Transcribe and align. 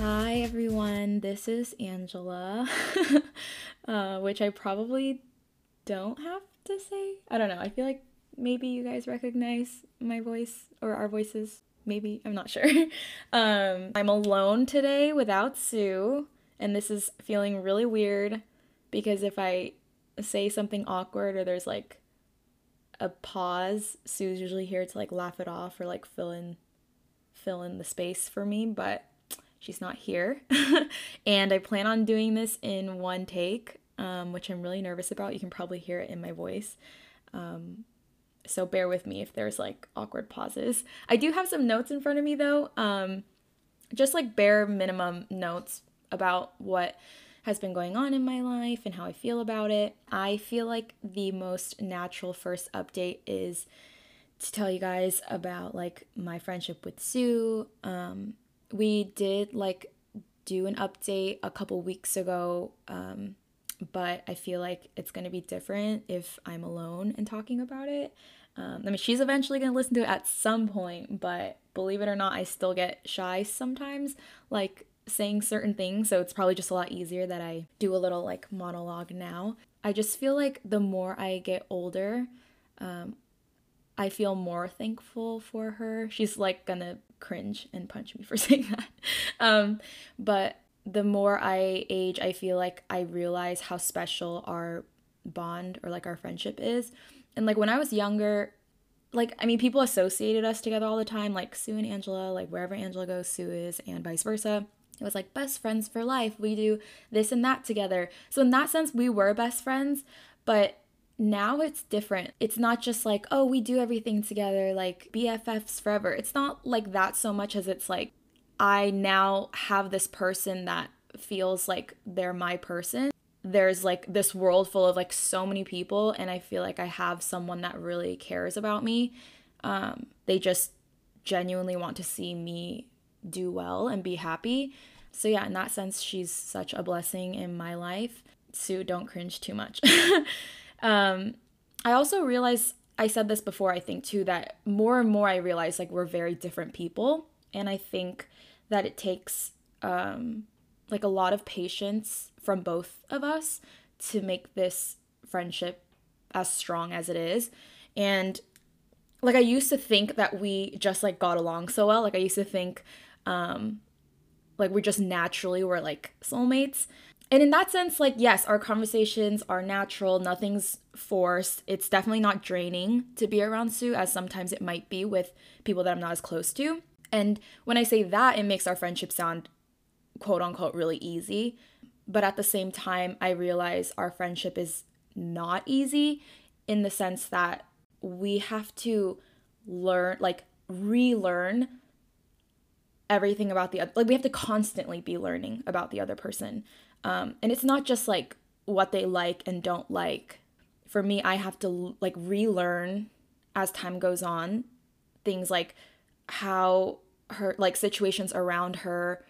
Hi 0.00 0.36
everyone, 0.36 1.20
this 1.20 1.46
is 1.46 1.74
Angela, 1.78 2.66
uh, 3.86 4.18
which 4.20 4.40
I 4.40 4.48
probably 4.48 5.20
don't 5.84 6.18
have 6.18 6.40
to 6.64 6.80
say. 6.80 7.16
I 7.30 7.36
don't 7.36 7.50
know. 7.50 7.58
I 7.58 7.68
feel 7.68 7.84
like 7.84 8.02
maybe 8.34 8.68
you 8.68 8.82
guys 8.82 9.06
recognize 9.06 9.84
my 10.00 10.20
voice 10.20 10.64
or 10.80 10.94
our 10.94 11.06
voices. 11.06 11.60
Maybe 11.84 12.22
I'm 12.24 12.32
not 12.32 12.48
sure. 12.54 12.64
um, 13.34 13.92
I'm 13.94 14.08
alone 14.08 14.64
today 14.64 15.12
without 15.12 15.58
Sue, 15.58 16.28
and 16.58 16.74
this 16.74 16.90
is 16.90 17.10
feeling 17.20 17.62
really 17.62 17.84
weird 17.84 18.40
because 18.90 19.22
if 19.22 19.38
I 19.38 19.72
say 20.18 20.48
something 20.48 20.86
awkward 20.86 21.36
or 21.36 21.44
there's 21.44 21.66
like 21.66 22.00
a 23.00 23.10
pause, 23.10 23.98
Sue's 24.06 24.40
usually 24.40 24.64
here 24.64 24.86
to 24.86 24.98
like 24.98 25.12
laugh 25.12 25.40
it 25.40 25.48
off 25.48 25.78
or 25.78 25.84
like 25.84 26.06
fill 26.06 26.30
in 26.30 26.56
fill 27.34 27.62
in 27.62 27.76
the 27.76 27.84
space 27.84 28.30
for 28.30 28.46
me, 28.46 28.64
but 28.64 29.04
she's 29.60 29.80
not 29.80 29.94
here. 29.94 30.40
and 31.26 31.52
I 31.52 31.58
plan 31.58 31.86
on 31.86 32.04
doing 32.04 32.34
this 32.34 32.58
in 32.62 32.98
one 32.98 33.26
take, 33.26 33.76
um, 33.98 34.32
which 34.32 34.50
I'm 34.50 34.62
really 34.62 34.82
nervous 34.82 35.12
about. 35.12 35.34
You 35.34 35.40
can 35.40 35.50
probably 35.50 35.78
hear 35.78 36.00
it 36.00 36.10
in 36.10 36.20
my 36.20 36.32
voice. 36.32 36.76
Um, 37.32 37.84
so 38.46 38.66
bear 38.66 38.88
with 38.88 39.06
me 39.06 39.22
if 39.22 39.32
there's 39.32 39.58
like 39.58 39.86
awkward 39.94 40.28
pauses. 40.28 40.82
I 41.08 41.16
do 41.16 41.30
have 41.30 41.48
some 41.48 41.66
notes 41.66 41.92
in 41.92 42.00
front 42.00 42.18
of 42.18 42.24
me 42.24 42.34
though, 42.34 42.70
um, 42.76 43.22
just 43.94 44.14
like 44.14 44.34
bare 44.34 44.66
minimum 44.66 45.26
notes 45.30 45.82
about 46.10 46.52
what 46.58 46.96
has 47.42 47.58
been 47.58 47.72
going 47.72 47.96
on 47.96 48.12
in 48.12 48.24
my 48.24 48.40
life 48.40 48.80
and 48.84 48.94
how 48.94 49.04
I 49.04 49.12
feel 49.12 49.40
about 49.40 49.70
it. 49.70 49.94
I 50.10 50.36
feel 50.36 50.66
like 50.66 50.94
the 51.02 51.32
most 51.32 51.80
natural 51.80 52.32
first 52.32 52.70
update 52.72 53.18
is 53.26 53.66
to 54.40 54.52
tell 54.52 54.70
you 54.70 54.80
guys 54.80 55.20
about 55.28 55.74
like 55.74 56.06
my 56.16 56.38
friendship 56.38 56.84
with 56.84 57.00
Sue. 57.00 57.66
Um, 57.84 58.34
we 58.72 59.04
did 59.04 59.54
like 59.54 59.92
do 60.44 60.66
an 60.66 60.76
update 60.76 61.38
a 61.42 61.50
couple 61.50 61.80
weeks 61.82 62.16
ago, 62.16 62.72
um, 62.88 63.36
but 63.92 64.22
I 64.28 64.34
feel 64.34 64.60
like 64.60 64.88
it's 64.96 65.10
gonna 65.10 65.30
be 65.30 65.40
different 65.40 66.04
if 66.08 66.38
I'm 66.44 66.64
alone 66.64 67.14
and 67.16 67.26
talking 67.26 67.60
about 67.60 67.88
it. 67.88 68.14
Um, 68.56 68.82
I 68.84 68.90
mean, 68.90 68.96
she's 68.96 69.20
eventually 69.20 69.58
gonna 69.58 69.72
listen 69.72 69.94
to 69.94 70.02
it 70.02 70.08
at 70.08 70.26
some 70.26 70.68
point, 70.68 71.20
but 71.20 71.58
believe 71.74 72.00
it 72.00 72.08
or 72.08 72.16
not, 72.16 72.32
I 72.32 72.44
still 72.44 72.74
get 72.74 73.00
shy 73.04 73.42
sometimes, 73.42 74.16
like 74.50 74.86
saying 75.06 75.42
certain 75.42 75.74
things. 75.74 76.08
So 76.08 76.20
it's 76.20 76.32
probably 76.32 76.54
just 76.54 76.70
a 76.70 76.74
lot 76.74 76.92
easier 76.92 77.26
that 77.26 77.40
I 77.40 77.66
do 77.78 77.94
a 77.94 77.98
little 77.98 78.24
like 78.24 78.50
monologue 78.52 79.10
now. 79.10 79.56
I 79.82 79.92
just 79.92 80.18
feel 80.18 80.34
like 80.34 80.60
the 80.64 80.80
more 80.80 81.18
I 81.18 81.38
get 81.38 81.66
older, 81.70 82.26
um, 82.78 83.16
I 84.00 84.08
feel 84.08 84.34
more 84.34 84.66
thankful 84.66 85.40
for 85.40 85.72
her. 85.72 86.08
She's 86.10 86.38
like 86.38 86.64
gonna 86.64 87.00
cringe 87.20 87.68
and 87.70 87.86
punch 87.86 88.16
me 88.16 88.24
for 88.24 88.36
saying 88.38 88.66
that. 88.70 88.88
Um, 89.38 89.78
but 90.18 90.56
the 90.86 91.04
more 91.04 91.38
I 91.38 91.84
age, 91.90 92.18
I 92.18 92.32
feel 92.32 92.56
like 92.56 92.82
I 92.88 93.00
realize 93.00 93.60
how 93.60 93.76
special 93.76 94.42
our 94.46 94.84
bond 95.26 95.80
or 95.82 95.90
like 95.90 96.06
our 96.06 96.16
friendship 96.16 96.58
is. 96.62 96.92
And 97.36 97.44
like 97.44 97.58
when 97.58 97.68
I 97.68 97.78
was 97.78 97.92
younger, 97.92 98.54
like 99.12 99.34
I 99.38 99.44
mean, 99.44 99.58
people 99.58 99.82
associated 99.82 100.46
us 100.46 100.62
together 100.62 100.86
all 100.86 100.96
the 100.96 101.04
time, 101.04 101.34
like 101.34 101.54
Sue 101.54 101.76
and 101.76 101.86
Angela, 101.86 102.32
like 102.32 102.48
wherever 102.48 102.74
Angela 102.74 103.06
goes, 103.06 103.28
Sue 103.28 103.50
is, 103.50 103.82
and 103.86 104.02
vice 104.02 104.22
versa. 104.22 104.66
It 104.98 105.04
was 105.04 105.14
like 105.14 105.34
best 105.34 105.60
friends 105.60 105.88
for 105.88 106.06
life. 106.06 106.40
We 106.40 106.56
do 106.56 106.78
this 107.12 107.32
and 107.32 107.44
that 107.44 107.64
together. 107.64 108.08
So 108.30 108.40
in 108.40 108.48
that 108.48 108.70
sense, 108.70 108.94
we 108.94 109.10
were 109.10 109.34
best 109.34 109.62
friends, 109.62 110.04
but 110.46 110.78
now 111.20 111.60
it's 111.60 111.82
different. 111.82 112.32
It's 112.40 112.56
not 112.56 112.80
just 112.80 113.04
like, 113.04 113.26
oh, 113.30 113.44
we 113.44 113.60
do 113.60 113.78
everything 113.78 114.22
together, 114.22 114.72
like 114.72 115.10
BFFs 115.12 115.78
forever. 115.78 116.10
It's 116.12 116.34
not 116.34 116.66
like 116.66 116.92
that 116.92 117.14
so 117.14 117.30
much 117.30 117.54
as 117.54 117.68
it's 117.68 117.90
like, 117.90 118.12
I 118.58 118.90
now 118.90 119.50
have 119.52 119.90
this 119.90 120.06
person 120.06 120.64
that 120.64 120.88
feels 121.18 121.68
like 121.68 121.94
they're 122.06 122.32
my 122.32 122.56
person. 122.56 123.10
There's 123.44 123.84
like 123.84 124.06
this 124.06 124.34
world 124.34 124.70
full 124.70 124.86
of 124.86 124.96
like 124.96 125.12
so 125.12 125.44
many 125.44 125.62
people, 125.62 126.12
and 126.12 126.30
I 126.30 126.38
feel 126.38 126.62
like 126.62 126.80
I 126.80 126.86
have 126.86 127.22
someone 127.22 127.60
that 127.60 127.78
really 127.78 128.16
cares 128.16 128.56
about 128.56 128.82
me. 128.82 129.12
Um, 129.62 130.06
they 130.24 130.38
just 130.38 130.72
genuinely 131.24 131.76
want 131.76 131.98
to 131.98 132.04
see 132.04 132.34
me 132.34 132.86
do 133.28 133.50
well 133.50 133.88
and 133.88 134.02
be 134.02 134.14
happy. 134.14 134.72
So, 135.12 135.28
yeah, 135.28 135.44
in 135.44 135.52
that 135.52 135.70
sense, 135.70 136.00
she's 136.00 136.32
such 136.32 136.72
a 136.72 136.82
blessing 136.82 137.34
in 137.34 137.58
my 137.58 137.74
life. 137.74 138.22
Sue, 138.52 138.84
don't 138.84 139.06
cringe 139.06 139.38
too 139.38 139.54
much. 139.54 139.80
Um, 140.82 141.34
I 141.84 141.92
also 141.92 142.22
realize 142.22 142.74
I 142.98 143.06
said 143.06 143.28
this 143.28 143.40
before, 143.40 143.72
I 143.72 143.80
think 143.80 144.04
too, 144.04 144.24
that 144.24 144.56
more 144.64 145.00
and 145.00 145.08
more 145.08 145.28
I 145.28 145.36
realize 145.36 145.78
like 145.78 145.90
we're 145.90 146.04
very 146.04 146.34
different 146.34 146.72
people. 146.72 147.26
And 147.54 147.68
I 147.68 147.76
think 147.76 148.28
that 148.68 148.86
it 148.86 148.96
takes 148.96 149.52
um, 149.82 150.44
like 150.90 151.04
a 151.04 151.08
lot 151.08 151.32
of 151.32 151.44
patience 151.44 152.30
from 152.42 152.60
both 152.60 152.98
of 153.08 153.24
us 153.24 153.60
to 154.10 154.20
make 154.20 154.54
this 154.54 154.96
friendship 155.26 155.84
as 156.32 156.52
strong 156.52 156.92
as 156.92 157.08
it 157.08 157.16
is. 157.16 157.50
And 157.96 158.40
like 159.22 159.34
I 159.34 159.40
used 159.40 159.68
to 159.70 159.76
think 159.76 160.16
that 160.16 160.40
we 160.40 160.76
just 160.78 161.02
like 161.02 161.18
got 161.18 161.36
along 161.36 161.68
so 161.68 161.86
well. 161.86 162.02
Like 162.02 162.14
I 162.14 162.18
used 162.18 162.36
to 162.36 162.44
think 162.44 162.84
um 163.26 163.80
like 164.58 164.70
we 164.70 164.82
just 164.82 165.00
naturally 165.00 165.64
were 165.64 165.80
like 165.80 166.12
soulmates. 166.22 166.86
And 167.30 167.42
in 167.42 167.50
that 167.50 167.70
sense, 167.70 168.00
like, 168.00 168.14
yes, 168.16 168.44
our 168.46 168.58
conversations 168.58 169.42
are 169.48 169.62
natural, 169.62 170.18
nothing's 170.18 170.78
forced. 170.96 171.62
It's 171.66 171.88
definitely 171.88 172.20
not 172.20 172.42
draining 172.42 173.04
to 173.16 173.28
be 173.28 173.40
around 173.40 173.70
Sue, 173.70 173.94
as 173.94 174.12
sometimes 174.12 174.52
it 174.52 174.60
might 174.60 174.88
be 174.88 175.04
with 175.04 175.32
people 175.62 175.84
that 175.84 175.92
I'm 175.92 176.00
not 176.00 176.10
as 176.10 176.20
close 176.20 176.52
to. 176.54 176.82
And 177.12 177.38
when 177.64 177.76
I 177.76 177.84
say 177.84 178.02
that, 178.02 178.38
it 178.38 178.44
makes 178.44 178.66
our 178.66 178.74
friendship 178.74 179.12
sound 179.12 179.48
quote 180.18 180.42
unquote 180.42 180.74
really 180.74 180.98
easy. 180.98 181.56
But 182.08 182.24
at 182.24 182.36
the 182.36 182.42
same 182.42 182.72
time, 182.72 183.16
I 183.20 183.30
realize 183.30 183.92
our 183.96 184.10
friendship 184.10 184.58
is 184.58 184.82
not 185.14 185.62
easy 185.66 186.22
in 186.66 186.82
the 186.82 186.90
sense 186.90 187.26
that 187.26 187.64
we 188.00 188.38
have 188.38 188.74
to 188.76 189.18
learn, 189.66 190.16
like, 190.18 190.44
relearn 190.68 191.68
everything 193.08 193.50
about 193.50 193.70
the 193.70 193.80
other. 193.80 193.92
Like, 193.94 194.08
we 194.08 194.14
have 194.14 194.22
to 194.22 194.28
constantly 194.28 195.00
be 195.00 195.18
learning 195.18 195.62
about 195.66 195.90
the 195.90 196.00
other 196.00 196.16
person. 196.16 196.64
Um, 197.04 197.36
and 197.42 197.50
it's 197.50 197.64
not 197.64 197.84
just 197.84 198.08
like 198.08 198.36
what 198.64 198.92
they 198.92 199.04
like 199.04 199.42
and 199.46 199.62
don't 199.62 199.90
like. 199.90 200.40
For 200.86 201.02
me, 201.02 201.22
I 201.22 201.36
have 201.36 201.58
to 201.60 201.96
like 202.00 202.14
relearn 202.16 203.10
as 203.54 203.70
time 203.70 203.98
goes 203.98 204.22
on 204.22 204.64
things 205.24 205.50
like 205.50 205.74
how 206.28 206.98
her 207.30 207.54
like 207.58 207.76
situations 207.76 208.32
around 208.32 208.76
her, 208.76 209.24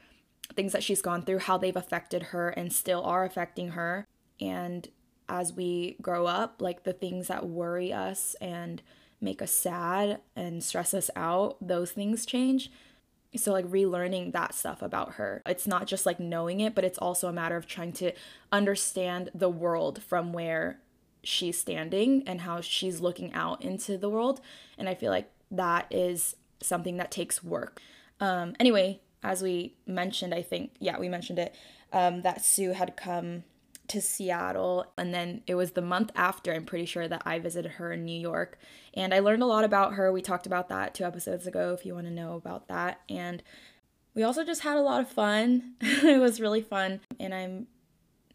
things 0.54 0.72
that 0.72 0.82
she's 0.82 1.02
gone 1.02 1.22
through, 1.22 1.38
how 1.38 1.58
they've 1.58 1.76
affected 1.76 2.24
her 2.24 2.50
and 2.50 2.72
still 2.72 3.02
are 3.02 3.24
affecting 3.24 3.70
her. 3.70 4.06
And 4.40 4.88
as 5.28 5.52
we 5.52 5.96
grow 6.02 6.26
up, 6.26 6.60
like 6.60 6.84
the 6.84 6.92
things 6.92 7.28
that 7.28 7.46
worry 7.46 7.92
us 7.92 8.34
and 8.40 8.82
make 9.20 9.42
us 9.42 9.52
sad 9.52 10.20
and 10.34 10.64
stress 10.64 10.94
us 10.94 11.10
out, 11.14 11.56
those 11.60 11.92
things 11.92 12.24
change 12.24 12.70
so 13.36 13.52
like 13.52 13.66
relearning 13.66 14.32
that 14.32 14.54
stuff 14.54 14.82
about 14.82 15.14
her. 15.14 15.42
It's 15.46 15.66
not 15.66 15.86
just 15.86 16.06
like 16.06 16.20
knowing 16.20 16.60
it 16.60 16.74
but 16.74 16.84
it's 16.84 16.98
also 16.98 17.28
a 17.28 17.32
matter 17.32 17.56
of 17.56 17.66
trying 17.66 17.92
to 17.94 18.12
understand 18.50 19.30
the 19.34 19.48
world 19.48 20.02
from 20.02 20.32
where 20.32 20.80
she's 21.22 21.58
standing 21.58 22.22
and 22.26 22.40
how 22.42 22.60
she's 22.60 23.00
looking 23.00 23.32
out 23.32 23.62
into 23.62 23.98
the 23.98 24.08
world. 24.08 24.40
And 24.78 24.88
i 24.88 24.94
feel 24.94 25.10
like 25.10 25.30
that 25.50 25.86
is 25.90 26.36
something 26.62 26.96
that 26.96 27.10
takes 27.10 27.42
work. 27.42 27.80
Um 28.20 28.54
anyway 28.58 29.00
as 29.22 29.42
we 29.42 29.74
mentioned 29.86 30.34
i 30.34 30.42
think 30.42 30.72
yeah 30.78 30.98
we 30.98 31.08
mentioned 31.08 31.38
it 31.38 31.54
um 31.92 32.22
that 32.22 32.44
sue 32.44 32.72
had 32.72 32.96
come 32.96 33.44
to 33.90 34.00
Seattle. 34.00 34.86
And 34.96 35.12
then 35.12 35.42
it 35.46 35.54
was 35.54 35.72
the 35.72 35.82
month 35.82 36.10
after, 36.14 36.52
I'm 36.52 36.64
pretty 36.64 36.86
sure, 36.86 37.08
that 37.08 37.22
I 37.26 37.38
visited 37.38 37.72
her 37.72 37.92
in 37.92 38.04
New 38.04 38.18
York. 38.18 38.58
And 38.94 39.12
I 39.12 39.18
learned 39.18 39.42
a 39.42 39.46
lot 39.46 39.64
about 39.64 39.94
her. 39.94 40.12
We 40.12 40.22
talked 40.22 40.46
about 40.46 40.68
that 40.68 40.94
two 40.94 41.04
episodes 41.04 41.46
ago 41.46 41.74
if 41.78 41.84
you 41.84 41.94
want 41.94 42.06
to 42.06 42.12
know 42.12 42.34
about 42.34 42.68
that. 42.68 43.00
And 43.08 43.42
we 44.14 44.22
also 44.22 44.44
just 44.44 44.62
had 44.62 44.76
a 44.76 44.82
lot 44.82 45.00
of 45.00 45.08
fun. 45.08 45.74
it 45.80 46.20
was 46.20 46.40
really 46.40 46.62
fun. 46.62 47.00
And 47.18 47.34
I'm 47.34 47.66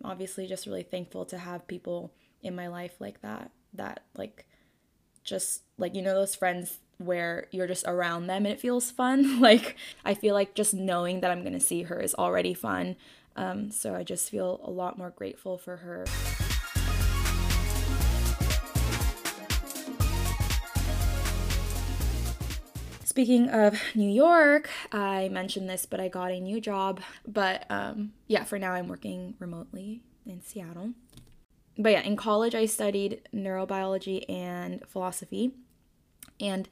obviously 0.03 0.45
just 0.45 0.65
really 0.65 0.83
thankful 0.83 1.25
to 1.25 1.37
have 1.37 1.67
people 1.67 2.13
in 2.43 2.55
my 2.55 2.67
life 2.67 2.95
like 2.99 3.21
that, 3.21 3.51
that 3.73 4.03
like 4.15 4.45
just 5.23 5.63
like, 5.77 5.95
you 5.95 6.01
know, 6.01 6.13
those 6.13 6.35
friends 6.35 6.79
where 6.97 7.47
you're 7.51 7.67
just 7.67 7.85
around 7.87 8.27
them 8.27 8.45
and 8.45 8.53
it 8.53 8.59
feels 8.59 8.91
fun. 8.91 9.39
like, 9.41 9.75
I 10.03 10.13
feel 10.13 10.33
like 10.33 10.53
just 10.53 10.73
knowing 10.73 11.21
that 11.21 11.31
I'm 11.31 11.41
going 11.41 11.53
to 11.53 11.59
see 11.59 11.83
her 11.83 11.99
is 11.99 12.13
already 12.15 12.53
fun. 12.53 12.95
Um, 13.35 13.71
so 13.71 13.95
I 13.95 14.03
just 14.03 14.29
feel 14.29 14.61
a 14.63 14.71
lot 14.71 14.97
more 14.97 15.09
grateful 15.09 15.57
for 15.57 15.77
her. 15.77 16.05
Speaking 23.03 23.47
of 23.47 23.79
New 23.95 24.09
York, 24.09 24.69
I 24.91 25.29
mentioned 25.29 25.69
this, 25.69 25.85
but 25.85 26.01
I 26.01 26.09
got 26.09 26.31
a 26.31 26.39
new 26.41 26.59
job. 26.59 26.99
But 27.25 27.65
um, 27.69 28.11
yeah, 28.27 28.43
for 28.43 28.59
now 28.59 28.73
I'm 28.73 28.89
working 28.89 29.35
remotely 29.39 30.01
in 30.25 30.41
Seattle. 30.41 30.91
But 31.77 31.93
yeah, 31.93 32.01
in 32.01 32.17
college 32.17 32.55
I 32.55 32.65
studied 32.65 33.21
neurobiology 33.33 34.29
and 34.29 34.81
philosophy. 34.87 35.53
And 36.41 36.67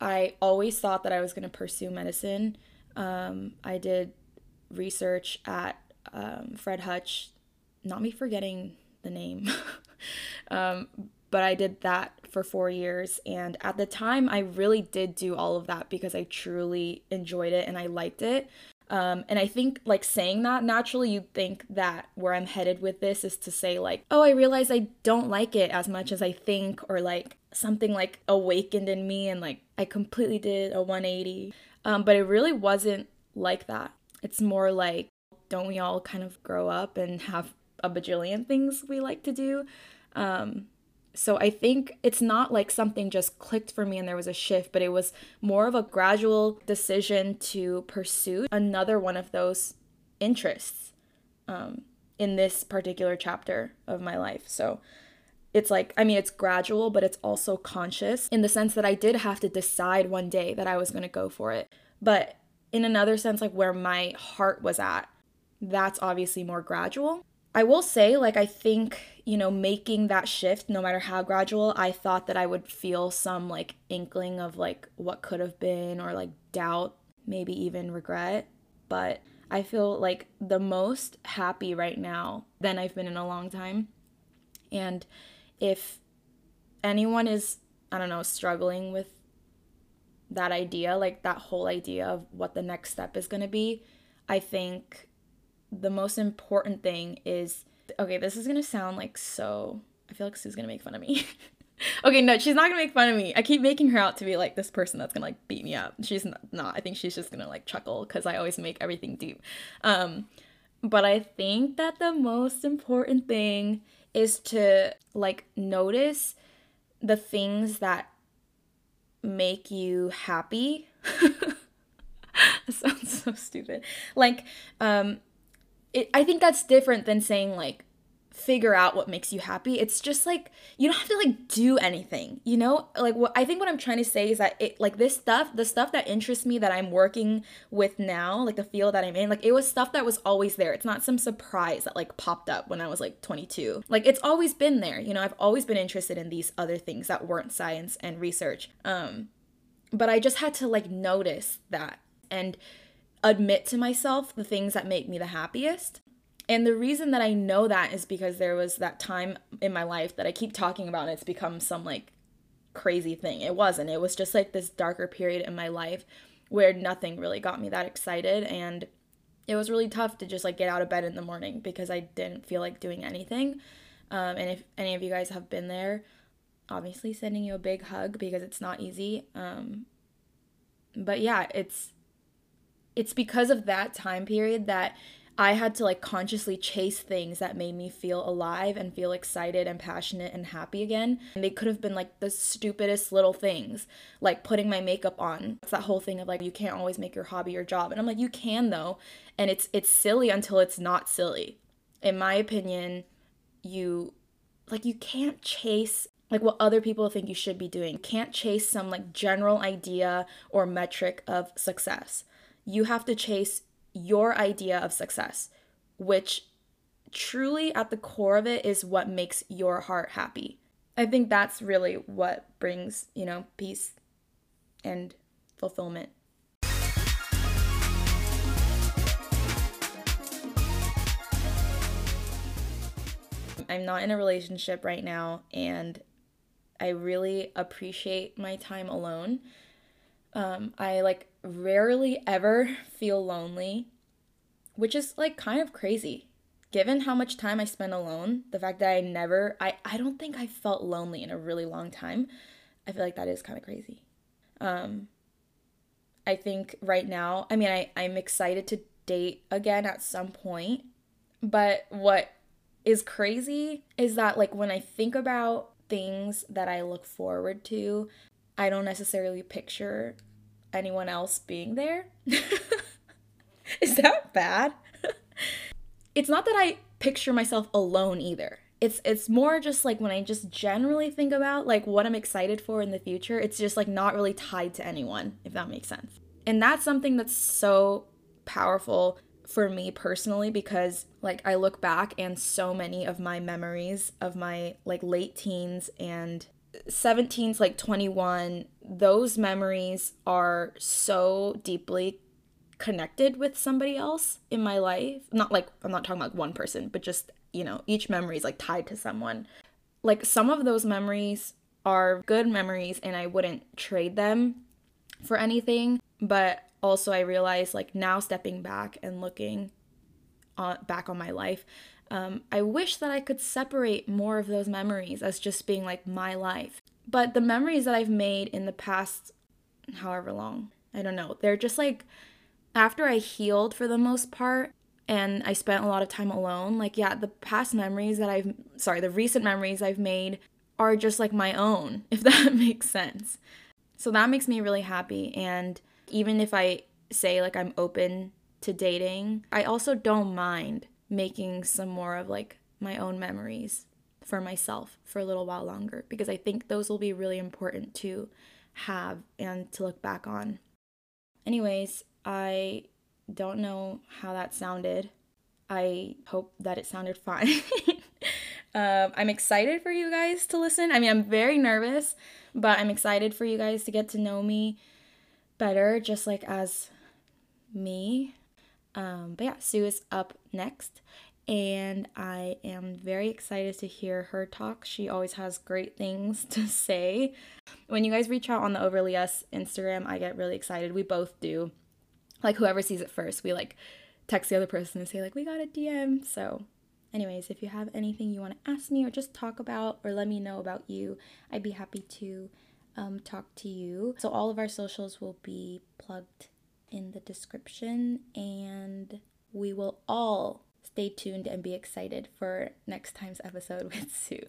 I 0.00 0.34
always 0.40 0.80
thought 0.80 1.02
that 1.02 1.12
I 1.12 1.20
was 1.20 1.32
going 1.32 1.42
to 1.42 1.48
pursue 1.50 1.90
medicine. 1.90 2.56
Um, 2.96 3.52
I 3.62 3.78
did 3.78 4.12
research 4.70 5.40
at 5.44 5.76
um, 6.12 6.54
Fred 6.56 6.80
Hutch. 6.80 7.30
Not 7.84 8.00
me 8.00 8.10
forgetting 8.10 8.76
the 9.02 9.10
name, 9.10 9.50
um, 10.50 10.88
but 11.30 11.42
I 11.42 11.54
did 11.54 11.80
that 11.80 12.12
for 12.30 12.42
four 12.42 12.70
years. 12.70 13.18
And 13.26 13.56
at 13.60 13.76
the 13.76 13.86
time, 13.86 14.28
I 14.28 14.38
really 14.38 14.82
did 14.82 15.14
do 15.14 15.34
all 15.34 15.56
of 15.56 15.66
that 15.66 15.90
because 15.90 16.14
I 16.14 16.24
truly 16.24 17.02
enjoyed 17.10 17.52
it 17.52 17.66
and 17.66 17.76
I 17.76 17.86
liked 17.86 18.22
it. 18.22 18.48
Um, 18.90 19.24
and 19.28 19.38
I 19.38 19.46
think, 19.46 19.80
like, 19.86 20.04
saying 20.04 20.42
that 20.42 20.62
naturally, 20.64 21.10
you'd 21.10 21.32
think 21.32 21.64
that 21.70 22.08
where 22.14 22.34
I'm 22.34 22.46
headed 22.46 22.82
with 22.82 23.00
this 23.00 23.24
is 23.24 23.36
to 23.38 23.50
say, 23.50 23.78
like, 23.78 24.04
oh, 24.10 24.22
I 24.22 24.30
realize 24.30 24.70
I 24.70 24.88
don't 25.02 25.30
like 25.30 25.56
it 25.56 25.70
as 25.70 25.88
much 25.88 26.12
as 26.12 26.20
I 26.20 26.32
think, 26.32 26.80
or 26.90 27.00
like 27.00 27.38
something 27.52 27.92
like 27.92 28.20
awakened 28.28 28.88
in 28.88 29.06
me 29.06 29.28
and 29.28 29.40
like 29.40 29.60
I 29.78 29.84
completely 29.84 30.38
did 30.38 30.72
a 30.72 30.82
180. 30.82 31.54
Um, 31.84 32.02
but 32.02 32.16
it 32.16 32.22
really 32.22 32.52
wasn't 32.52 33.08
like 33.34 33.66
that. 33.66 33.92
It's 34.22 34.40
more 34.40 34.70
like, 34.70 35.08
don't 35.52 35.68
we 35.68 35.78
all 35.78 36.00
kind 36.00 36.24
of 36.24 36.42
grow 36.42 36.70
up 36.70 36.96
and 36.96 37.20
have 37.20 37.52
a 37.84 37.90
bajillion 37.90 38.46
things 38.48 38.86
we 38.88 39.00
like 39.00 39.22
to 39.22 39.32
do? 39.32 39.66
Um, 40.16 40.68
so 41.12 41.36
I 41.36 41.50
think 41.50 41.92
it's 42.02 42.22
not 42.22 42.54
like 42.54 42.70
something 42.70 43.10
just 43.10 43.38
clicked 43.38 43.70
for 43.70 43.84
me 43.84 43.98
and 43.98 44.08
there 44.08 44.16
was 44.16 44.26
a 44.26 44.32
shift, 44.32 44.72
but 44.72 44.80
it 44.80 44.88
was 44.88 45.12
more 45.42 45.66
of 45.66 45.74
a 45.74 45.82
gradual 45.82 46.58
decision 46.64 47.36
to 47.36 47.82
pursue 47.82 48.46
another 48.50 48.98
one 48.98 49.18
of 49.18 49.30
those 49.30 49.74
interests 50.20 50.94
um, 51.46 51.82
in 52.18 52.36
this 52.36 52.64
particular 52.64 53.14
chapter 53.14 53.74
of 53.86 54.00
my 54.00 54.16
life. 54.16 54.44
So 54.46 54.80
it's 55.52 55.70
like, 55.70 55.92
I 55.98 56.04
mean, 56.04 56.16
it's 56.16 56.30
gradual, 56.30 56.88
but 56.88 57.04
it's 57.04 57.18
also 57.20 57.58
conscious 57.58 58.26
in 58.28 58.40
the 58.40 58.48
sense 58.48 58.72
that 58.72 58.86
I 58.86 58.94
did 58.94 59.16
have 59.16 59.38
to 59.40 59.50
decide 59.50 60.08
one 60.08 60.30
day 60.30 60.54
that 60.54 60.66
I 60.66 60.78
was 60.78 60.90
going 60.90 61.02
to 61.02 61.08
go 61.08 61.28
for 61.28 61.52
it. 61.52 61.70
But 62.00 62.36
in 62.72 62.86
another 62.86 63.18
sense, 63.18 63.42
like 63.42 63.52
where 63.52 63.74
my 63.74 64.14
heart 64.16 64.62
was 64.62 64.78
at, 64.78 65.10
that's 65.62 65.98
obviously 66.02 66.44
more 66.44 66.60
gradual. 66.60 67.24
I 67.54 67.62
will 67.64 67.82
say, 67.82 68.16
like, 68.16 68.36
I 68.36 68.46
think, 68.46 68.98
you 69.24 69.36
know, 69.36 69.50
making 69.50 70.08
that 70.08 70.26
shift, 70.26 70.68
no 70.68 70.82
matter 70.82 70.98
how 70.98 71.22
gradual, 71.22 71.72
I 71.76 71.92
thought 71.92 72.26
that 72.26 72.36
I 72.36 72.46
would 72.46 72.66
feel 72.66 73.10
some, 73.10 73.48
like, 73.48 73.76
inkling 73.88 74.40
of, 74.40 74.56
like, 74.56 74.88
what 74.96 75.22
could 75.22 75.40
have 75.40 75.60
been 75.60 76.00
or, 76.00 76.14
like, 76.14 76.30
doubt, 76.50 76.96
maybe 77.26 77.52
even 77.64 77.92
regret. 77.92 78.48
But 78.88 79.22
I 79.50 79.62
feel 79.62 79.98
like 79.98 80.26
the 80.40 80.58
most 80.58 81.18
happy 81.24 81.74
right 81.74 81.98
now 81.98 82.46
than 82.60 82.78
I've 82.78 82.94
been 82.94 83.06
in 83.06 83.18
a 83.18 83.26
long 83.26 83.50
time. 83.50 83.88
And 84.72 85.04
if 85.60 85.98
anyone 86.82 87.28
is, 87.28 87.58
I 87.92 87.98
don't 87.98 88.08
know, 88.08 88.22
struggling 88.22 88.92
with 88.92 89.08
that 90.30 90.52
idea, 90.52 90.96
like 90.96 91.22
that 91.22 91.36
whole 91.36 91.66
idea 91.66 92.06
of 92.06 92.26
what 92.30 92.54
the 92.54 92.62
next 92.62 92.90
step 92.90 93.16
is 93.16 93.28
going 93.28 93.42
to 93.42 93.48
be, 93.48 93.84
I 94.28 94.38
think 94.38 95.06
the 95.72 95.90
most 95.90 96.18
important 96.18 96.82
thing 96.82 97.18
is 97.24 97.64
okay, 97.98 98.18
this 98.18 98.36
is 98.36 98.46
gonna 98.46 98.62
sound 98.62 98.96
like 98.96 99.18
so. 99.18 99.80
I 100.10 100.14
feel 100.14 100.26
like 100.26 100.36
Sue's 100.36 100.54
gonna 100.54 100.68
make 100.68 100.82
fun 100.82 100.94
of 100.94 101.00
me. 101.00 101.26
okay, 102.04 102.20
no, 102.20 102.38
she's 102.38 102.54
not 102.54 102.70
gonna 102.70 102.82
make 102.82 102.92
fun 102.92 103.08
of 103.08 103.16
me. 103.16 103.32
I 103.34 103.42
keep 103.42 103.60
making 103.60 103.90
her 103.90 103.98
out 103.98 104.18
to 104.18 104.24
be 104.24 104.36
like 104.36 104.54
this 104.54 104.70
person 104.70 104.98
that's 104.98 105.14
gonna 105.14 105.26
like 105.26 105.48
beat 105.48 105.64
me 105.64 105.74
up. 105.74 105.94
She's 106.02 106.26
not. 106.52 106.76
I 106.76 106.80
think 106.80 106.96
she's 106.96 107.14
just 107.14 107.30
gonna 107.30 107.48
like 107.48 107.66
chuckle 107.66 108.04
because 108.04 108.26
I 108.26 108.36
always 108.36 108.58
make 108.58 108.76
everything 108.80 109.16
deep. 109.16 109.42
Um, 109.82 110.26
but 110.82 111.04
I 111.04 111.20
think 111.20 111.76
that 111.76 111.98
the 111.98 112.12
most 112.12 112.64
important 112.64 113.28
thing 113.28 113.82
is 114.12 114.38
to 114.40 114.94
like 115.14 115.44
notice 115.56 116.34
the 117.00 117.16
things 117.16 117.78
that 117.78 118.08
make 119.22 119.70
you 119.70 120.08
happy. 120.08 120.88
that 121.20 121.54
sounds 122.70 123.22
so 123.22 123.32
stupid. 123.32 123.84
Like, 124.14 124.44
um, 124.80 125.18
it, 125.92 126.10
I 126.14 126.24
think 126.24 126.40
that's 126.40 126.62
different 126.62 127.06
than 127.06 127.20
saying 127.20 127.56
like 127.56 127.84
figure 128.32 128.74
out 128.74 128.96
what 128.96 129.08
makes 129.08 129.32
you 129.32 129.40
happy. 129.40 129.78
It's 129.78 130.00
just 130.00 130.26
like 130.26 130.50
you 130.78 130.88
don't 130.88 130.98
have 130.98 131.08
to 131.08 131.16
like 131.16 131.48
do 131.48 131.78
anything, 131.78 132.40
you 132.44 132.56
know? 132.56 132.88
Like 132.98 133.14
what 133.14 133.32
I 133.36 133.44
think 133.44 133.60
what 133.60 133.68
I'm 133.68 133.78
trying 133.78 133.98
to 133.98 134.04
say 134.04 134.30
is 134.30 134.38
that 134.38 134.56
it 134.58 134.80
like 134.80 134.96
this 134.96 135.14
stuff, 135.14 135.54
the 135.54 135.64
stuff 135.64 135.92
that 135.92 136.08
interests 136.08 136.46
me 136.46 136.58
that 136.58 136.72
I'm 136.72 136.90
working 136.90 137.44
with 137.70 137.98
now, 137.98 138.42
like 138.42 138.56
the 138.56 138.64
field 138.64 138.94
that 138.94 139.04
I'm 139.04 139.16
in, 139.16 139.28
like 139.28 139.44
it 139.44 139.52
was 139.52 139.68
stuff 139.68 139.92
that 139.92 140.04
was 140.04 140.18
always 140.18 140.56
there. 140.56 140.72
It's 140.72 140.84
not 140.84 141.04
some 141.04 141.18
surprise 141.18 141.84
that 141.84 141.96
like 141.96 142.16
popped 142.16 142.48
up 142.48 142.68
when 142.68 142.80
I 142.80 142.88
was 142.88 143.00
like 143.00 143.20
22. 143.20 143.84
Like 143.88 144.06
it's 144.06 144.20
always 144.22 144.54
been 144.54 144.80
there, 144.80 145.00
you 145.00 145.14
know? 145.14 145.22
I've 145.22 145.34
always 145.38 145.64
been 145.64 145.76
interested 145.76 146.16
in 146.18 146.30
these 146.30 146.52
other 146.56 146.78
things 146.78 147.08
that 147.08 147.26
weren't 147.26 147.52
science 147.52 147.96
and 148.00 148.20
research. 148.20 148.70
Um 148.84 149.28
but 149.92 150.08
I 150.08 150.18
just 150.20 150.38
had 150.38 150.54
to 150.54 150.66
like 150.66 150.90
notice 150.90 151.58
that 151.68 151.98
and 152.30 152.56
admit 153.22 153.66
to 153.66 153.78
myself 153.78 154.34
the 154.34 154.44
things 154.44 154.74
that 154.74 154.86
make 154.86 155.08
me 155.08 155.18
the 155.18 155.26
happiest. 155.26 156.00
And 156.48 156.66
the 156.66 156.76
reason 156.76 157.12
that 157.12 157.22
I 157.22 157.32
know 157.32 157.68
that 157.68 157.92
is 157.92 158.04
because 158.04 158.38
there 158.38 158.56
was 158.56 158.76
that 158.76 158.98
time 158.98 159.38
in 159.60 159.72
my 159.72 159.84
life 159.84 160.16
that 160.16 160.26
I 160.26 160.32
keep 160.32 160.52
talking 160.52 160.88
about, 160.88 161.02
and 161.02 161.10
it's 161.10 161.24
become 161.24 161.60
some 161.60 161.84
like 161.84 162.12
crazy 162.74 163.14
thing. 163.14 163.40
It 163.40 163.54
wasn't. 163.54 163.90
It 163.90 164.00
was 164.00 164.16
just 164.16 164.34
like 164.34 164.52
this 164.52 164.68
darker 164.68 165.06
period 165.06 165.46
in 165.46 165.54
my 165.54 165.68
life 165.68 166.04
where 166.48 166.72
nothing 166.72 167.18
really 167.18 167.40
got 167.40 167.60
me 167.60 167.68
that 167.68 167.86
excited. 167.86 168.44
And 168.44 168.86
it 169.46 169.56
was 169.56 169.70
really 169.70 169.88
tough 169.88 170.18
to 170.18 170.26
just 170.26 170.44
like 170.44 170.56
get 170.56 170.68
out 170.68 170.82
of 170.82 170.90
bed 170.90 171.04
in 171.04 171.14
the 171.14 171.22
morning 171.22 171.60
because 171.60 171.90
I 171.90 172.00
didn't 172.00 172.46
feel 172.46 172.60
like 172.60 172.80
doing 172.80 173.04
anything. 173.04 173.60
Um, 174.10 174.36
and 174.36 174.50
if 174.50 174.64
any 174.76 174.94
of 174.94 175.02
you 175.02 175.10
guys 175.10 175.30
have 175.30 175.48
been 175.48 175.68
there, 175.68 176.04
obviously 176.68 177.12
sending 177.12 177.44
you 177.44 177.54
a 177.54 177.58
big 177.58 177.84
hug 177.84 178.18
because 178.18 178.42
it's 178.42 178.60
not 178.60 178.80
easy. 178.80 179.26
Um, 179.34 179.86
but 180.94 181.20
yeah, 181.20 181.46
it's 181.54 181.92
it's 182.94 183.12
because 183.12 183.50
of 183.50 183.66
that 183.66 183.94
time 183.94 184.26
period 184.26 184.66
that 184.66 184.96
I 185.38 185.52
had 185.52 185.74
to 185.76 185.84
like 185.84 186.02
consciously 186.02 186.58
chase 186.58 187.00
things 187.00 187.38
that 187.38 187.56
made 187.56 187.74
me 187.74 187.88
feel 187.88 188.28
alive 188.28 188.76
and 188.76 188.92
feel 188.92 189.12
excited 189.12 189.66
and 189.66 189.80
passionate 189.80 190.34
and 190.34 190.46
happy 190.46 190.82
again. 190.82 191.20
And 191.34 191.42
they 191.42 191.50
could 191.50 191.68
have 191.68 191.80
been 191.80 191.94
like 191.94 192.20
the 192.20 192.28
stupidest 192.28 193.12
little 193.12 193.32
things, 193.32 193.86
like 194.20 194.44
putting 194.44 194.68
my 194.68 194.80
makeup 194.80 195.14
on. 195.18 195.58
It's 195.62 195.70
that 195.70 195.82
whole 195.82 196.00
thing 196.00 196.20
of 196.20 196.28
like 196.28 196.42
you 196.42 196.50
can't 196.50 196.76
always 196.76 196.98
make 196.98 197.14
your 197.14 197.24
hobby 197.24 197.52
your 197.52 197.64
job. 197.64 197.90
And 197.92 198.00
I'm 198.00 198.06
like 198.06 198.18
you 198.18 198.28
can 198.28 198.70
though. 198.70 198.98
And 199.38 199.50
it's 199.50 199.68
it's 199.72 199.88
silly 199.88 200.28
until 200.28 200.58
it's 200.58 200.78
not 200.78 201.08
silly. 201.08 201.58
In 202.02 202.18
my 202.18 202.34
opinion, 202.34 203.04
you 203.62 204.12
like 204.70 204.84
you 204.84 204.94
can't 204.94 205.40
chase 205.40 206.08
like 206.30 206.42
what 206.42 206.56
other 206.60 206.80
people 206.80 207.08
think 207.08 207.28
you 207.28 207.34
should 207.34 207.56
be 207.56 207.68
doing. 207.68 207.96
Can't 207.96 208.32
chase 208.32 208.68
some 208.68 208.90
like 208.90 209.14
general 209.14 209.58
idea 209.58 210.26
or 210.50 210.66
metric 210.66 211.22
of 211.26 211.52
success 211.56 212.24
you 212.64 212.84
have 212.84 213.04
to 213.04 213.14
chase 213.14 213.62
your 213.92 214.36
idea 214.36 214.78
of 214.78 214.92
success, 214.92 215.50
which 215.98 216.46
truly 217.10 217.74
at 217.74 217.90
the 217.90 217.96
core 217.96 218.36
of 218.36 218.46
it 218.46 218.64
is 218.64 218.84
what 218.84 219.08
makes 219.08 219.44
your 219.48 219.80
heart 219.80 220.10
happy. 220.10 220.58
I 220.96 221.06
think 221.06 221.28
that's 221.28 221.60
really 221.60 221.94
what 221.94 222.48
brings, 222.58 223.06
you 223.14 223.24
know, 223.24 223.46
peace 223.56 223.92
and 224.84 225.14
fulfillment. 225.56 226.10
I'm 233.68 233.86
not 233.86 234.02
in 234.02 234.10
a 234.10 234.16
relationship 234.16 234.84
right 234.84 235.02
now, 235.02 235.42
and 235.52 236.00
I 236.78 236.88
really 236.88 237.52
appreciate 237.56 238.38
my 238.38 238.56
time 238.56 238.88
alone. 238.88 239.40
Um, 240.34 240.74
I 240.78 241.00
like 241.00 241.31
rarely 241.42 242.22
ever 242.26 242.76
feel 242.98 243.24
lonely, 243.24 243.88
which 244.74 244.94
is 244.94 245.14
like 245.16 245.36
kind 245.36 245.60
of 245.60 245.72
crazy. 245.72 246.26
Given 246.70 247.02
how 247.02 247.14
much 247.14 247.36
time 247.36 247.60
I 247.60 247.64
spend 247.64 247.92
alone, 247.92 248.44
the 248.50 248.58
fact 248.58 248.78
that 248.80 248.96
I 248.96 249.00
never 249.00 249.56
I 249.60 249.74
I 249.84 249.96
don't 249.96 250.18
think 250.18 250.36
I 250.36 250.46
felt 250.46 250.82
lonely 250.82 251.22
in 251.22 251.30
a 251.30 251.38
really 251.38 251.66
long 251.66 251.90
time. 251.90 252.28
I 252.86 252.92
feel 252.92 253.02
like 253.02 253.16
that 253.16 253.28
is 253.28 253.42
kind 253.42 253.58
of 253.58 253.64
crazy. 253.64 254.02
Um 254.60 255.08
I 256.26 256.36
think 256.36 256.76
right 256.80 257.06
now, 257.06 257.46
I 257.50 257.56
mean 257.56 257.68
I 257.68 257.90
I'm 257.96 258.16
excited 258.16 258.66
to 258.68 258.80
date 259.04 259.44
again 259.50 259.84
at 259.84 260.02
some 260.02 260.28
point, 260.28 260.84
but 261.42 261.86
what 261.90 262.32
is 262.84 263.02
crazy 263.02 263.84
is 263.98 264.14
that 264.14 264.38
like 264.38 264.54
when 264.54 264.70
I 264.70 264.80
think 264.80 265.14
about 265.14 265.70
things 265.88 266.44
that 266.48 266.68
I 266.68 266.82
look 266.82 267.04
forward 267.04 267.64
to, 267.64 268.08
I 268.56 268.70
don't 268.70 268.84
necessarily 268.84 269.42
picture 269.42 270.16
anyone 270.72 271.08
else 271.08 271.38
being 271.38 271.74
there. 271.74 272.06
Is 273.80 273.96
that 273.96 274.32
bad? 274.32 274.72
it's 276.14 276.28
not 276.28 276.44
that 276.44 276.54
I 276.56 276.78
picture 276.98 277.32
myself 277.32 277.68
alone 277.72 278.20
either. 278.20 278.58
It's 278.80 279.00
it's 279.04 279.28
more 279.28 279.60
just 279.60 279.84
like 279.84 280.00
when 280.00 280.10
I 280.10 280.22
just 280.22 280.50
generally 280.50 281.10
think 281.10 281.32
about 281.32 281.66
like 281.66 281.86
what 281.86 282.04
I'm 282.04 282.14
excited 282.14 282.60
for 282.60 282.82
in 282.82 282.90
the 282.90 282.98
future, 282.98 283.38
it's 283.38 283.58
just 283.58 283.76
like 283.76 283.88
not 283.88 284.14
really 284.14 284.34
tied 284.34 284.74
to 284.74 284.86
anyone, 284.86 285.38
if 285.44 285.52
that 285.52 285.68
makes 285.68 285.88
sense. 285.88 286.18
And 286.46 286.60
that's 286.60 286.84
something 286.84 287.16
that's 287.16 287.36
so 287.36 288.06
powerful 288.44 289.18
for 289.46 289.68
me 289.68 289.90
personally 289.90 290.50
because 290.50 291.06
like 291.20 291.42
I 291.46 291.54
look 291.54 291.80
back 291.80 292.14
and 292.18 292.38
so 292.38 292.72
many 292.72 293.04
of 293.04 293.20
my 293.20 293.38
memories 293.38 294.12
of 294.20 294.34
my 294.34 294.76
like 294.84 295.02
late 295.02 295.36
teens 295.36 295.90
and 296.00 296.46
17s 296.88 297.60
like 297.60 297.76
21 297.76 298.64
those 298.84 299.38
memories 299.38 300.12
are 300.26 300.72
so 300.78 301.60
deeply 301.62 302.20
connected 302.78 303.36
with 303.36 303.56
somebody 303.56 303.96
else 303.96 304.38
in 304.50 304.62
my 304.62 304.78
life. 304.78 305.22
Not 305.32 305.52
like 305.52 305.68
I'm 305.82 305.90
not 305.90 306.04
talking 306.04 306.20
about 306.20 306.30
like 306.32 306.38
one 306.38 306.52
person, 306.52 306.88
but 306.88 307.02
just, 307.02 307.30
you 307.52 307.64
know, 307.64 307.82
each 307.86 308.08
memory 308.08 308.36
is 308.36 308.44
like 308.44 308.58
tied 308.58 308.86
to 308.88 308.96
someone. 308.96 309.46
Like 310.02 310.24
some 310.24 310.50
of 310.50 310.64
those 310.64 310.84
memories 310.84 311.54
are 311.86 312.22
good 312.26 312.48
memories 312.48 312.98
and 313.02 313.16
I 313.16 313.26
wouldn't 313.26 313.76
trade 313.76 314.16
them 314.16 314.62
for 315.22 315.36
anything, 315.36 316.00
but 316.20 316.64
also 316.82 317.12
I 317.12 317.20
realized 317.20 317.74
like 317.74 317.94
now 317.94 318.18
stepping 318.18 318.62
back 318.62 318.98
and 319.02 319.20
looking 319.20 319.70
on, 320.58 320.78
back 320.86 321.08
on 321.08 321.16
my 321.16 321.30
life, 321.30 321.64
um, 322.10 322.42
I 322.50 322.62
wish 322.62 322.96
that 322.96 323.10
I 323.10 323.20
could 323.20 323.40
separate 323.40 324.08
more 324.08 324.38
of 324.38 324.46
those 324.46 324.68
memories 324.68 325.22
as 325.22 325.38
just 325.38 325.66
being 325.66 325.84
like 325.84 326.06
my 326.06 326.34
life. 326.34 326.81
But 327.08 327.34
the 327.34 327.40
memories 327.40 327.84
that 327.84 327.94
I've 327.94 328.08
made 328.08 328.48
in 328.48 328.66
the 328.66 328.72
past, 328.72 329.32
however 329.96 330.32
long, 330.32 330.70
I 330.94 331.02
don't 331.02 331.16
know, 331.16 331.36
they're 331.40 331.56
just 331.56 331.78
like 331.78 332.04
after 332.74 333.04
I 333.04 333.18
healed 333.18 333.74
for 333.74 333.86
the 333.86 333.98
most 333.98 334.30
part 334.30 334.72
and 335.08 335.42
I 335.44 335.52
spent 335.52 335.84
a 335.84 335.88
lot 335.88 336.02
of 336.02 336.08
time 336.08 336.30
alone, 336.30 336.78
like, 336.78 336.96
yeah, 336.96 337.14
the 337.14 337.28
past 337.28 337.74
memories 337.74 338.18
that 338.18 338.30
I've, 338.30 338.54
sorry, 338.76 339.00
the 339.00 339.10
recent 339.10 339.44
memories 339.44 339.82
I've 339.82 339.98
made 339.98 340.38
are 340.78 340.96
just 340.96 341.18
like 341.18 341.32
my 341.32 341.52
own, 341.52 342.04
if 342.10 342.22
that 342.22 342.54
makes 342.54 342.88
sense. 342.88 343.38
So 343.96 344.10
that 344.12 344.30
makes 344.30 344.48
me 344.48 344.60
really 344.60 344.80
happy. 344.80 345.34
And 345.36 345.80
even 346.08 346.40
if 346.40 346.54
I 346.54 346.82
say 347.10 347.42
like 347.42 347.56
I'm 347.56 347.74
open 347.76 348.32
to 348.62 348.72
dating, 348.72 349.44
I 349.52 349.64
also 349.64 349.94
don't 349.94 350.34
mind 350.34 350.86
making 351.10 351.64
some 351.64 351.88
more 351.88 352.16
of 352.16 352.28
like 352.28 352.58
my 352.80 352.96
own 352.96 353.18
memories 353.18 353.86
for 354.26 354.40
myself 354.40 354.98
for 355.04 355.18
a 355.18 355.24
little 355.24 355.46
while 355.46 355.64
longer 355.64 356.04
because 356.08 356.28
I 356.28 356.36
think 356.36 356.68
those 356.68 356.88
will 356.88 356.98
be 356.98 357.12
really 357.12 357.38
important 357.38 357.94
to 357.96 358.28
have 358.72 359.18
and 359.38 359.70
to 359.72 359.84
look 359.84 360.00
back 360.02 360.26
on. 360.26 360.58
Anyways, 361.46 362.04
I 362.24 362.84
don't 363.32 363.58
know 363.58 364.00
how 364.20 364.32
that 364.32 364.54
sounded. 364.54 365.10
I 365.68 366.16
hope 366.26 366.52
that 366.60 366.78
it 366.78 366.86
sounded 366.86 367.16
fine. 367.16 367.48
um, 368.74 369.12
I'm 369.16 369.28
excited 369.28 369.82
for 369.82 369.90
you 369.90 370.10
guys 370.10 370.46
to 370.48 370.58
listen. 370.58 370.92
I 370.92 370.98
mean, 370.98 371.10
I'm 371.10 371.24
very 371.24 371.58
nervous, 371.58 372.14
but 372.54 372.78
I'm 372.78 372.90
excited 372.90 373.34
for 373.34 373.44
you 373.44 373.58
guys 373.58 373.84
to 373.84 373.90
get 373.90 374.08
to 374.10 374.18
know 374.18 374.42
me 374.42 374.78
better, 375.58 376.00
just 376.00 376.26
like 376.26 376.44
as 376.44 376.90
me. 377.74 378.34
Um, 378.94 379.34
but 379.36 379.44
yeah, 379.44 379.58
Sue 379.58 379.86
is 379.86 380.02
up 380.10 380.34
next, 380.52 381.00
and 381.48 382.08
I 382.16 382.56
am 382.62 382.94
very 382.94 383.28
excited 383.28 383.78
to 383.78 383.86
hear 383.86 384.24
her 384.24 384.46
talk. 384.46 384.84
She 384.84 385.08
always 385.08 385.34
has 385.34 385.58
great 385.58 385.96
things 385.96 386.44
to 386.50 386.66
say. 386.66 387.34
When 387.88 388.04
you 388.04 388.12
guys 388.12 388.28
reach 388.28 388.48
out 388.48 388.62
on 388.62 388.72
the 388.72 388.82
Overly 388.82 389.16
Us 389.16 389.44
Instagram, 389.52 390.06
I 390.06 390.18
get 390.18 390.36
really 390.36 390.56
excited. 390.56 390.92
We 390.92 391.02
both 391.02 391.38
do 391.40 391.72
like 392.42 392.56
whoever 392.56 392.82
sees 392.82 393.00
it 393.00 393.10
first, 393.10 393.44
we 393.44 393.52
like 393.52 393.76
text 394.26 394.50
the 394.50 394.56
other 394.56 394.66
person 394.66 395.00
and 395.00 395.08
say 395.08 395.22
like 395.22 395.34
we 395.34 395.44
got 395.44 395.60
a 395.60 395.66
DM. 395.66 396.24
So, 396.24 396.62
anyways, 397.12 397.50
if 397.50 397.62
you 397.62 397.68
have 397.68 397.88
anything 397.94 398.32
you 398.32 398.40
want 398.40 398.54
to 398.64 398.70
ask 398.70 398.90
me 398.90 399.04
or 399.04 399.10
just 399.10 399.34
talk 399.34 399.60
about 399.60 399.98
or 400.04 400.12
let 400.12 400.28
me 400.28 400.40
know 400.40 400.58
about 400.58 400.84
you, 400.86 401.18
I'd 401.50 401.62
be 401.62 401.72
happy 401.72 402.00
to 402.00 402.50
um, 402.96 403.20
talk 403.20 403.54
to 403.56 403.68
you. 403.68 404.14
So 404.18 404.28
all 404.28 404.50
of 404.50 404.58
our 404.58 404.68
socials 404.68 405.20
will 405.20 405.38
be 405.42 405.82
plugged 405.98 406.48
in 406.90 407.12
the 407.12 407.20
description, 407.20 408.20
and 408.34 409.20
we 409.52 409.72
will 409.72 409.98
all 410.06 410.64
stay 410.82 411.08
tuned 411.08 411.46
and 411.46 411.62
be 411.62 411.74
excited 411.74 412.28
for 412.38 412.70
next 412.86 413.14
time's 413.14 413.40
episode 413.44 413.84
with 413.94 414.14
Sue. 414.14 414.46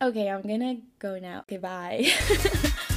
Okay, 0.00 0.28
I'm 0.28 0.42
gonna 0.42 0.76
go 0.98 1.18
now. 1.18 1.44
Goodbye. 1.48 2.08